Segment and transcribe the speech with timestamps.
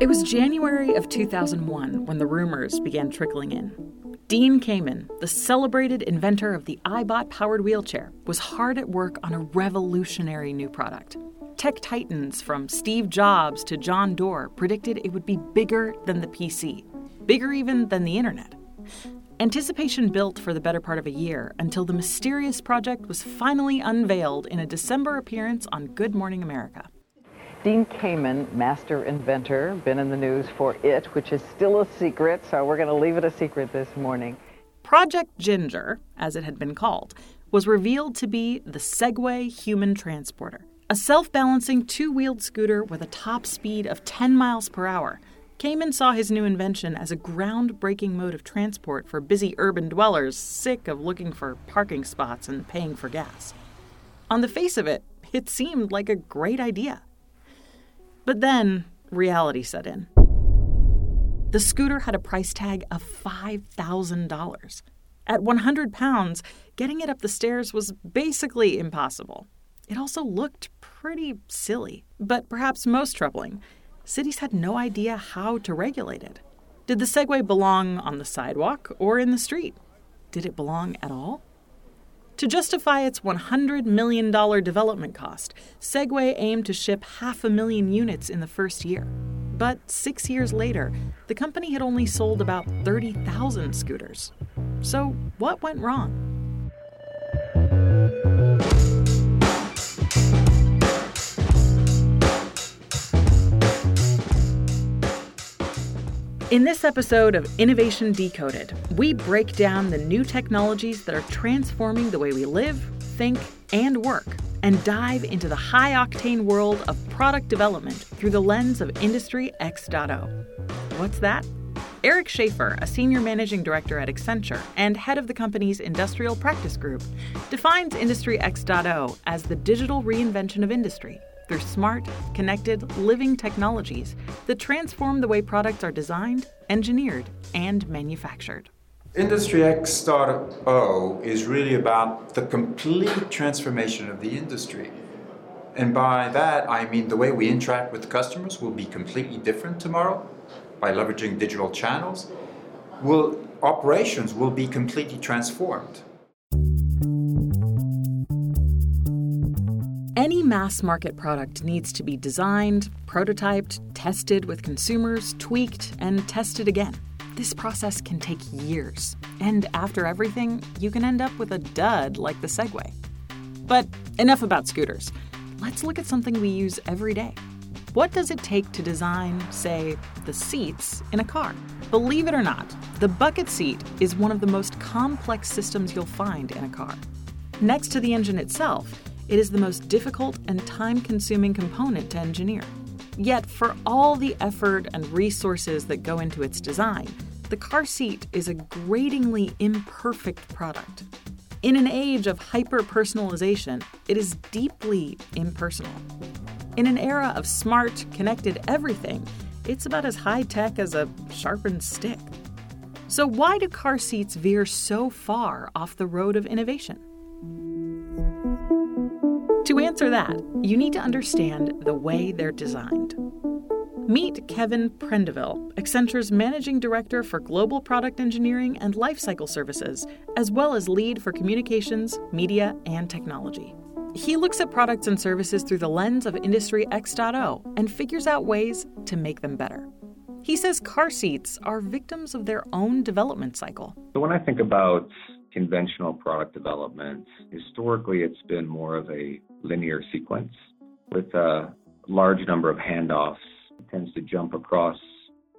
[0.00, 3.72] It was January of 2001 when the rumors began trickling in.
[4.28, 9.32] Dean Kamen, the celebrated inventor of the iBot powered wheelchair, was hard at work on
[9.32, 11.16] a revolutionary new product.
[11.56, 16.28] Tech titans from Steve Jobs to John Doerr predicted it would be bigger than the
[16.28, 16.84] PC,
[17.26, 18.54] bigger even than the internet.
[19.40, 23.80] Anticipation built for the better part of a year until the mysterious project was finally
[23.80, 26.88] unveiled in a December appearance on Good Morning America.
[27.64, 32.40] Dean Kamen, master inventor, been in the news for it, which is still a secret,
[32.48, 34.36] so we're going to leave it a secret this morning.
[34.84, 37.14] Project Ginger, as it had been called,
[37.50, 43.02] was revealed to be the Segway Human Transporter, a self balancing two wheeled scooter with
[43.02, 45.20] a top speed of 10 miles per hour.
[45.58, 50.36] Kamen saw his new invention as a groundbreaking mode of transport for busy urban dwellers
[50.36, 53.52] sick of looking for parking spots and paying for gas.
[54.30, 55.02] On the face of it,
[55.32, 57.02] it seemed like a great idea.
[58.28, 60.06] But then reality set in.
[61.50, 64.82] The scooter had a price tag of $5,000.
[65.26, 66.42] At 100 pounds,
[66.76, 69.46] getting it up the stairs was basically impossible.
[69.88, 72.04] It also looked pretty silly.
[72.20, 73.62] But perhaps most troubling,
[74.04, 76.40] cities had no idea how to regulate it.
[76.86, 79.74] Did the Segway belong on the sidewalk or in the street?
[80.32, 81.40] Did it belong at all?
[82.38, 88.30] To justify its $100 million development cost, Segway aimed to ship half a million units
[88.30, 89.02] in the first year.
[89.56, 90.92] But six years later,
[91.26, 94.30] the company had only sold about 30,000 scooters.
[94.82, 96.37] So, what went wrong?
[106.50, 112.08] In this episode of Innovation Decoded, we break down the new technologies that are transforming
[112.08, 113.38] the way we live, think,
[113.74, 114.24] and work,
[114.62, 119.52] and dive into the high octane world of product development through the lens of Industry
[119.60, 120.46] X.0.
[120.98, 121.46] What's that?
[122.02, 126.78] Eric Schaeffer, a senior managing director at Accenture and head of the company's industrial practice
[126.78, 127.02] group,
[127.50, 134.14] defines Industry X.0 as the digital reinvention of industry through smart, connected, living technologies
[134.46, 138.68] that transform the way products are designed, engineered, and manufactured.
[139.16, 144.92] Industry X.0 is really about the complete transformation of the industry.
[145.74, 149.80] And by that, I mean the way we interact with customers will be completely different
[149.80, 150.28] tomorrow
[150.78, 152.30] by leveraging digital channels.
[153.02, 156.02] Will, operations will be completely transformed.
[160.18, 166.66] Any mass market product needs to be designed, prototyped, tested with consumers, tweaked, and tested
[166.66, 166.92] again.
[167.36, 172.16] This process can take years, and after everything, you can end up with a dud
[172.16, 172.92] like the Segway.
[173.68, 173.86] But
[174.18, 175.12] enough about scooters.
[175.60, 177.32] Let's look at something we use every day.
[177.94, 181.54] What does it take to design, say, the seats in a car?
[181.92, 182.66] Believe it or not,
[182.98, 186.96] the bucket seat is one of the most complex systems you'll find in a car.
[187.60, 188.92] Next to the engine itself,
[189.28, 192.62] it is the most difficult and time consuming component to engineer.
[193.16, 197.08] Yet, for all the effort and resources that go into its design,
[197.50, 201.04] the car seat is a gratingly imperfect product.
[201.62, 205.92] In an age of hyper personalization, it is deeply impersonal.
[206.76, 209.26] In an era of smart, connected everything,
[209.66, 212.18] it's about as high tech as a sharpened stick.
[213.08, 217.00] So, why do car seats veer so far off the road of innovation?
[219.68, 223.14] To answer that, you need to understand the way they're designed.
[224.08, 230.06] Meet Kevin Prendeville, Accenture's Managing Director for Global Product Engineering and Lifecycle Services,
[230.38, 233.74] as well as lead for communications, media, and technology.
[234.14, 238.46] He looks at products and services through the lens of Industry X.0 and figures out
[238.46, 239.86] ways to make them better.
[240.40, 243.94] He says car seats are victims of their own development cycle.
[244.14, 245.10] So when I think about
[245.58, 250.52] conventional product development, historically it's been more of a linear sequence
[251.10, 251.74] with a
[252.06, 253.34] large number of handoffs.
[253.76, 254.96] It tends to jump across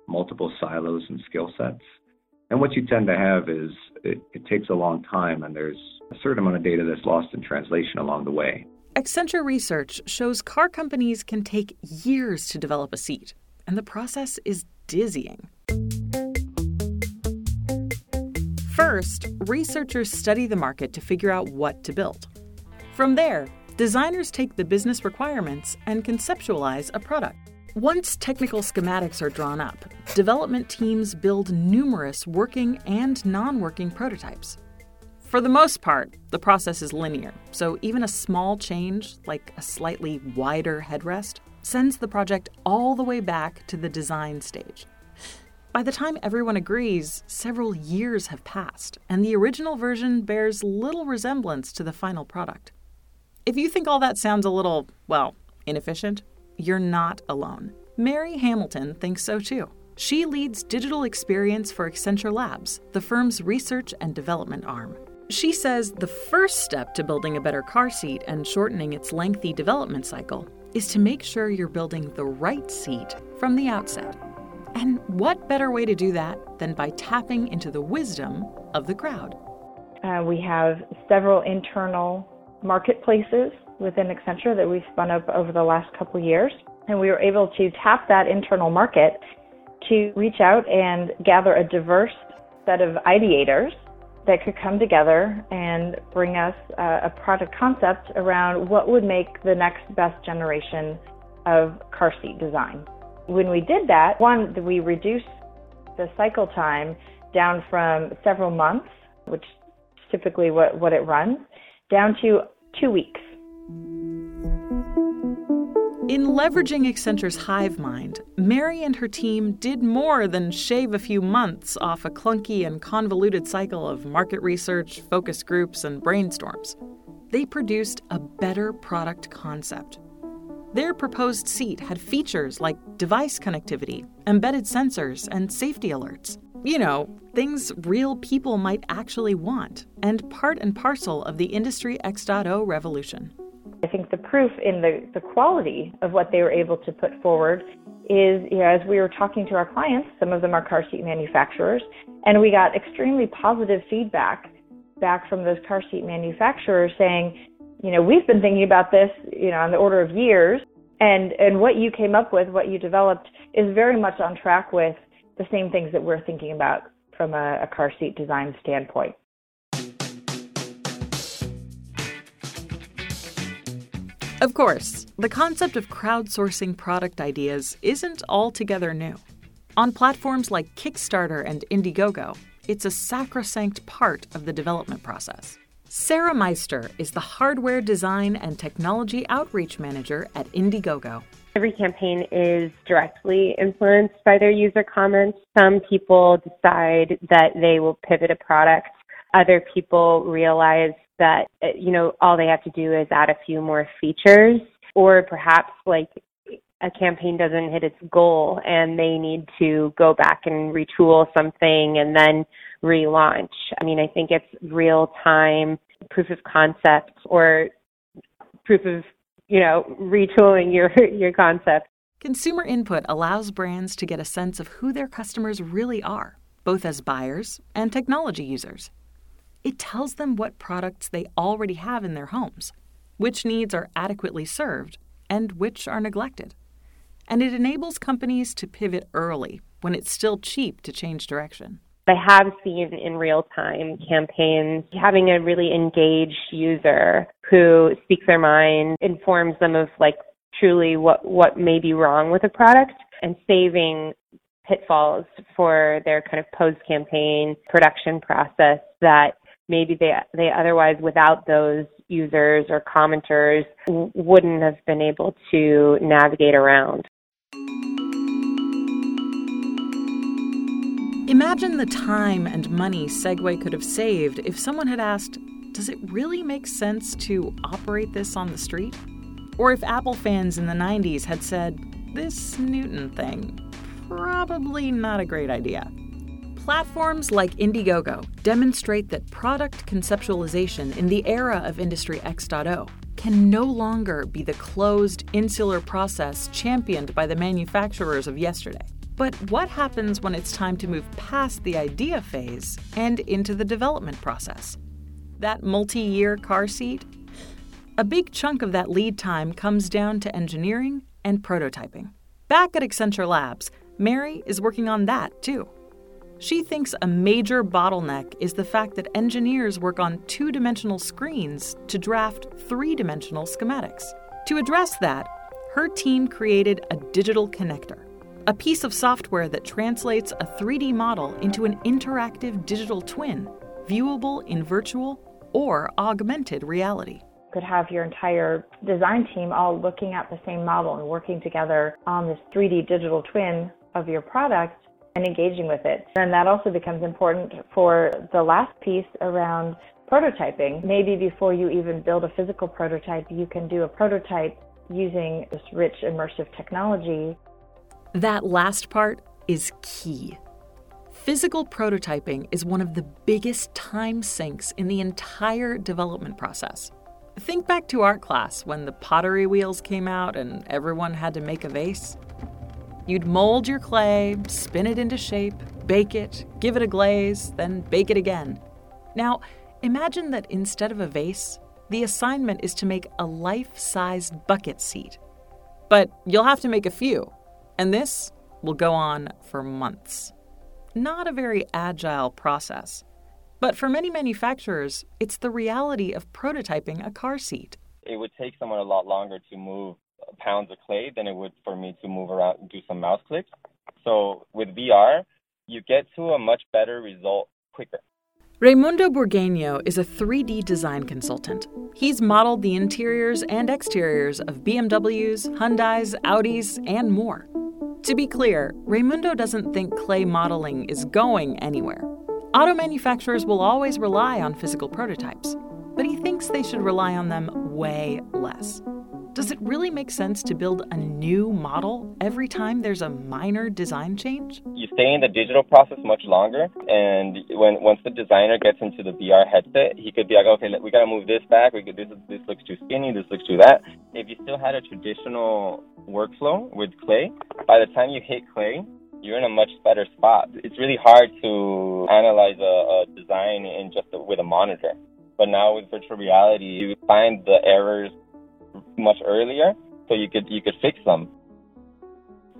[0.07, 1.81] multiple silos and skill sets.
[2.50, 3.71] And what you tend to have is
[4.06, 5.77] it, it takes a long time and there's
[6.12, 8.65] a certain amount of data that's lost in translation along the way.
[8.95, 13.33] Accenture research shows car companies can take years to develop a seat,
[13.68, 15.50] and the process is dizzying.
[18.89, 22.27] First, researchers study the market to figure out what to build.
[22.95, 23.47] From there,
[23.77, 27.51] designers take the business requirements and conceptualize a product.
[27.75, 29.77] Once technical schematics are drawn up,
[30.15, 34.57] development teams build numerous working and non working prototypes.
[35.19, 39.62] For the most part, the process is linear, so even a small change, like a
[39.62, 44.88] slightly wider headrest, sends the project all the way back to the design stage.
[45.71, 51.06] By the time everyone agrees, several years have passed, and the original version bears little
[51.06, 52.71] resemblance to the final product.
[53.45, 55.36] If you think all that sounds a little, well,
[55.68, 56.24] inefficient,
[56.57, 57.74] you're not alone.
[57.98, 59.69] Mary Hamilton thinks so too.
[59.95, 64.98] She leads digital experience for Accenture Labs, the firm's research and development arm.
[65.30, 69.54] She says the first step to building a better car seat and shortening its lengthy
[69.54, 74.16] development cycle is to make sure you're building the right seat from the outset.
[74.75, 78.95] And what better way to do that than by tapping into the wisdom of the
[78.95, 79.36] crowd?
[80.04, 80.77] Uh, we have
[81.07, 82.27] several internal
[82.63, 86.51] marketplaces within Accenture that we've spun up over the last couple years,
[86.88, 89.13] and we were able to tap that internal market
[89.88, 92.12] to reach out and gather a diverse
[92.66, 93.71] set of ideators
[94.27, 99.42] that could come together and bring us uh, a product concept around what would make
[99.44, 101.00] the next best generation
[101.45, 102.86] of car seat design.
[103.29, 105.27] When we did that, one, we reduced
[105.97, 106.95] the cycle time
[107.31, 108.89] down from several months,
[109.25, 109.43] which
[110.09, 111.37] typically what, what it runs,
[111.91, 112.39] down to
[112.81, 113.21] two weeks.
[116.09, 121.21] In leveraging Accenture's hive mind, Mary and her team did more than shave a few
[121.21, 126.75] months off a clunky and convoluted cycle of market research, focus groups, and brainstorms.
[127.29, 129.99] They produced a better product concept.
[130.71, 136.38] Their proposed seat had features like device connectivity, embedded sensors, and safety alerts.
[136.63, 141.98] You know, things real people might actually want, and part and parcel of the Industry
[142.04, 143.33] X.0 revolution.
[143.83, 147.19] I think the proof in the, the quality of what they were able to put
[147.24, 147.63] forward
[148.07, 150.86] is, you know, as we were talking to our clients, some of them are car
[150.92, 151.81] seat manufacturers,
[152.25, 154.51] and we got extremely positive feedback
[155.00, 157.48] back from those car seat manufacturers saying,
[157.81, 160.61] you know, we've been thinking about this, you know, on the order of years,
[160.99, 164.73] and and what you came up with, what you developed, is very much on track
[164.73, 164.95] with
[165.37, 166.83] the same things that we're thinking about
[167.15, 169.15] from a, a car seat design standpoint.
[174.41, 179.15] Of course, the concept of crowdsourcing product ideas isn't altogether new.
[179.75, 182.37] On platforms like Kickstarter and Indiegogo,
[182.67, 185.57] it's a sacrosanct part of the development process.
[185.91, 191.24] Sarah Meister is the hardware design and technology outreach manager at Indiegogo.
[191.56, 195.39] Every campaign is directly influenced by their user comments.
[195.57, 198.89] Some people decide that they will pivot a product.
[199.33, 203.35] Other people realize that uh, you know all they have to do is add a
[203.44, 204.62] few more features
[204.94, 206.09] or perhaps like
[206.81, 211.97] a campaign doesn't hit its goal and they need to go back and retool something
[211.97, 212.45] and then
[212.83, 213.49] relaunch.
[213.79, 215.77] I mean, I think it's real time
[216.09, 217.69] proof of concept or
[218.65, 219.03] proof of,
[219.47, 221.87] you know, retooling your your concept.
[222.19, 226.85] Consumer input allows brands to get a sense of who their customers really are, both
[226.85, 228.91] as buyers and technology users.
[229.63, 232.71] It tells them what products they already have in their homes,
[233.17, 234.97] which needs are adequately served,
[235.29, 236.55] and which are neglected.
[237.29, 241.79] And it enables companies to pivot early when it's still cheap to change direction.
[242.07, 248.39] I have seen in real time campaigns having a really engaged user who speaks their
[248.39, 250.15] mind, informs them of like
[250.59, 254.13] truly what, what may be wrong with a product and saving
[254.68, 255.25] pitfalls
[255.56, 259.33] for their kind of post campaign production process that
[259.68, 266.56] maybe they they otherwise without those users or commenters wouldn't have been able to navigate
[266.56, 267.07] around.
[271.29, 275.37] Imagine the time and money Segway could have saved if someone had asked,
[275.73, 278.95] Does it really make sense to operate this on the street?
[279.59, 281.77] Or if Apple fans in the 90s had said,
[282.15, 283.59] This Newton thing,
[284.07, 285.91] probably not a great idea.
[286.56, 292.89] Platforms like Indiegogo demonstrate that product conceptualization in the era of Industry X.0
[293.19, 298.85] can no longer be the closed, insular process championed by the manufacturers of yesterday.
[299.18, 303.66] But what happens when it's time to move past the idea phase and into the
[303.66, 304.78] development process?
[305.38, 307.04] That multi year car seat?
[307.97, 312.11] A big chunk of that lead time comes down to engineering and prototyping.
[312.47, 315.68] Back at Accenture Labs, Mary is working on that too.
[316.41, 321.75] She thinks a major bottleneck is the fact that engineers work on two dimensional screens
[321.87, 324.05] to draft three dimensional schematics.
[324.47, 325.27] To address that,
[325.75, 328.05] her team created a digital connector,
[328.47, 333.49] a piece of software that translates a 3D model into an interactive digital twin,
[333.89, 335.19] viewable in virtual
[335.51, 337.19] or augmented reality.
[337.51, 341.97] could have your entire design team all looking at the same model and working together
[342.07, 344.85] on this 3D digital twin of your product
[345.19, 346.07] and engaging with it.
[346.16, 349.76] And that also becomes important for the last piece around
[350.09, 350.83] prototyping.
[350.83, 354.57] Maybe before you even build a physical prototype, you can do a prototype
[354.90, 357.38] using this rich immersive technology.
[358.14, 360.38] That last part is key.
[361.11, 366.92] Physical prototyping is one of the biggest time sinks in the entire development process.
[367.38, 371.42] Think back to art class when the pottery wheels came out and everyone had to
[371.42, 372.18] make a vase.
[373.09, 375.56] You'd mold your clay, spin it into shape,
[375.87, 378.59] bake it, give it a glaze, then bake it again.
[379.16, 379.42] Now,
[379.81, 381.57] imagine that instead of a vase,
[381.89, 385.18] the assignment is to make a life sized bucket seat.
[385.89, 387.33] But you'll have to make a few,
[387.80, 390.31] and this will go on for months.
[390.94, 393.04] Not a very agile process.
[393.59, 397.75] But for many manufacturers, it's the reality of prototyping a car seat.
[398.04, 399.95] It would take someone a lot longer to move
[400.38, 403.21] pounds of clay than it would for me to move around and do some mouse
[403.28, 403.50] clicks.
[404.04, 405.24] So with VR,
[405.68, 408.00] you get to a much better result quicker.
[408.62, 411.68] Raimundo Burgueño is a 3D design consultant.
[411.95, 417.48] He's modeled the interiors and exteriors of BMWs, Hyundais, Audis, and more.
[418.04, 422.02] To be clear, Raimundo doesn't think clay modeling is going anywhere.
[422.54, 425.56] Auto manufacturers will always rely on physical prototypes,
[425.95, 428.81] but he thinks they should rely on them way less.
[429.33, 433.69] Does it really make sense to build a new model every time there's a minor
[433.69, 434.62] design change?
[434.74, 439.04] You stay in the digital process much longer, and when once the designer gets into
[439.04, 441.74] the VR headset, he could be like, okay, we gotta move this back.
[441.74, 443.14] We could this this looks too skinny.
[443.14, 443.81] This looks too that.
[444.14, 447.31] If you still had a traditional workflow with clay,
[447.68, 448.81] by the time you hit clay,
[449.21, 450.50] you're in a much better spot.
[450.64, 454.94] It's really hard to analyze a, a design in just a, with a monitor.
[455.38, 458.12] But now with virtual reality, you find the errors
[458.98, 459.74] much earlier,
[460.07, 461.30] so you could you could fix them.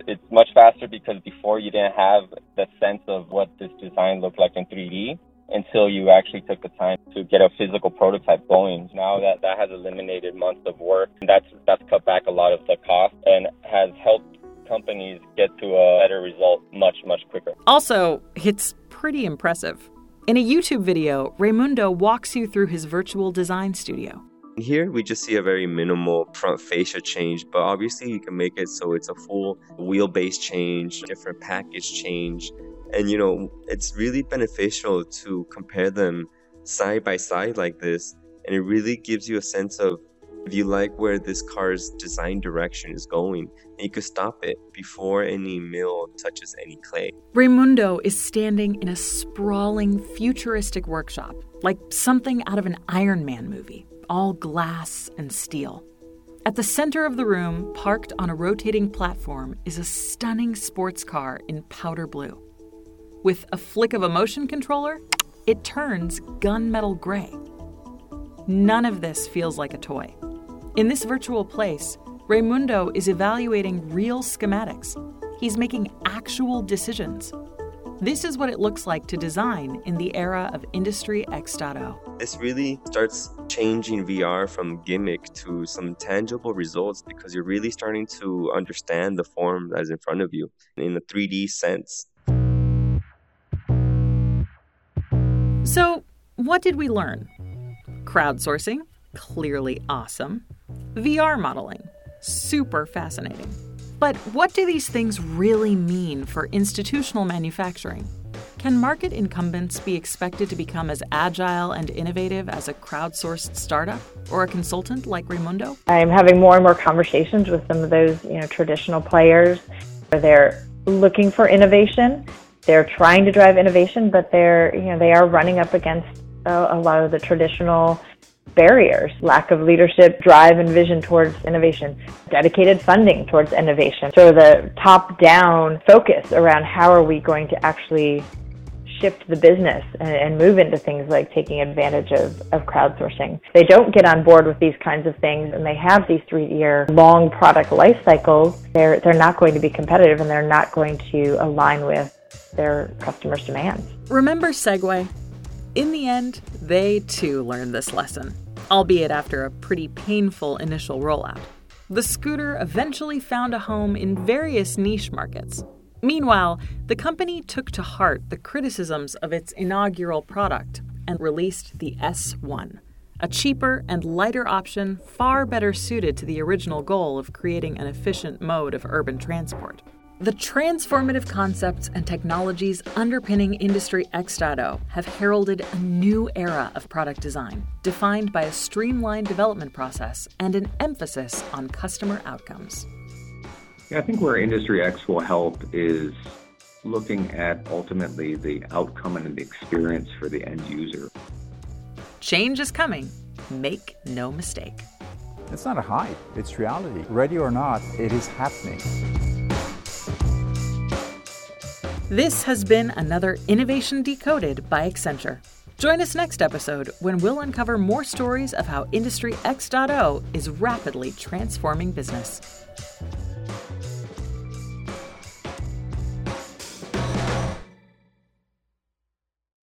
[0.06, 2.24] It's much faster because before you didn't have
[2.56, 5.18] the sense of what this design looked like in 3D
[5.50, 8.88] until you actually took the time to get a physical prototype going.
[8.94, 12.60] Now that that has eliminated months of work, that's that's cut back a lot of
[12.66, 17.52] the cost and has helped companies get to a better result much, much quicker.
[17.66, 19.90] Also, it's pretty impressive.
[20.26, 24.22] In a YouTube video, Raimundo walks you through his virtual design studio.
[24.60, 28.54] Here, we just see a very minimal front fascia change, but obviously, you can make
[28.56, 32.52] it so it's a full wheelbase change, different package change.
[32.92, 36.28] And, you know, it's really beneficial to compare them
[36.64, 38.14] side by side like this.
[38.44, 40.00] And it really gives you a sense of
[40.46, 45.22] if you like where this car's design direction is going, you could stop it before
[45.22, 47.12] any mill touches any clay.
[47.34, 53.50] Raimundo is standing in a sprawling, futuristic workshop, like something out of an Iron Man
[53.50, 55.84] movie, all glass and steel.
[56.44, 61.04] At the center of the room, parked on a rotating platform, is a stunning sports
[61.04, 62.42] car in powder blue.
[63.22, 64.98] With a flick of a motion controller,
[65.46, 67.32] it turns gunmetal gray.
[68.48, 70.12] None of this feels like a toy.
[70.76, 74.96] In this virtual place, Raimundo is evaluating real schematics.
[75.38, 77.32] He's making actual decisions.
[78.02, 82.18] This is what it looks like to design in the era of Industry X.0.
[82.18, 88.06] This really starts changing VR from gimmick to some tangible results because you're really starting
[88.18, 92.06] to understand the form that is in front of you in a 3D sense.
[95.64, 96.02] So,
[96.36, 97.28] what did we learn?
[98.04, 98.78] Crowdsourcing,
[99.14, 100.46] clearly awesome.
[100.94, 101.86] VR modeling,
[102.22, 103.69] super fascinating.
[104.00, 108.08] But what do these things really mean for institutional manufacturing?
[108.58, 114.00] Can market incumbents be expected to become as agile and innovative as a crowdsourced startup
[114.32, 115.76] or a consultant like Raimundo?
[115.86, 119.60] I'm having more and more conversations with some of those, you know, traditional players
[120.08, 122.24] where they're looking for innovation.
[122.62, 126.74] They're trying to drive innovation, but they're, you know, they are running up against a,
[126.74, 128.00] a lot of the traditional
[128.54, 131.96] barriers, lack of leadership, drive, and vision towards innovation,
[132.30, 134.10] dedicated funding towards innovation.
[134.14, 138.24] So the top down focus around how are we going to actually
[139.00, 143.40] shift the business and, and, move into things like taking advantage of, of crowdsourcing.
[143.54, 146.46] They don't get on board with these kinds of things and they have these three
[146.46, 150.70] year long product life cycles, they're, they're not going to be competitive and they're not
[150.72, 152.16] going to align with
[152.52, 153.86] their customers' demands.
[154.10, 155.08] Remember Segway?
[155.76, 158.34] In the end, they too learned this lesson,
[158.72, 161.38] albeit after a pretty painful initial rollout.
[161.88, 165.62] The scooter eventually found a home in various niche markets.
[166.02, 171.96] Meanwhile, the company took to heart the criticisms of its inaugural product and released the
[172.00, 172.80] S1,
[173.20, 177.86] a cheaper and lighter option far better suited to the original goal of creating an
[177.86, 179.82] efficient mode of urban transport.
[180.20, 187.22] The transformative concepts and technologies underpinning Industry X.0 have heralded a new era of product
[187.22, 192.84] design, defined by a streamlined development process and an emphasis on customer outcomes.
[193.88, 196.12] Yeah, I think where Industry X will help is
[196.84, 201.10] looking at ultimately the outcome and the experience for the end user.
[202.20, 203.10] Change is coming.
[203.48, 204.82] Make no mistake.
[205.50, 207.06] It's not a hype, it's reality.
[207.08, 208.80] Ready or not, it is happening.
[212.10, 215.38] This has been another Innovation Decoded by Accenture.
[215.78, 221.12] Join us next episode when we'll uncover more stories of how Industry X.0 is rapidly
[221.12, 222.66] transforming business.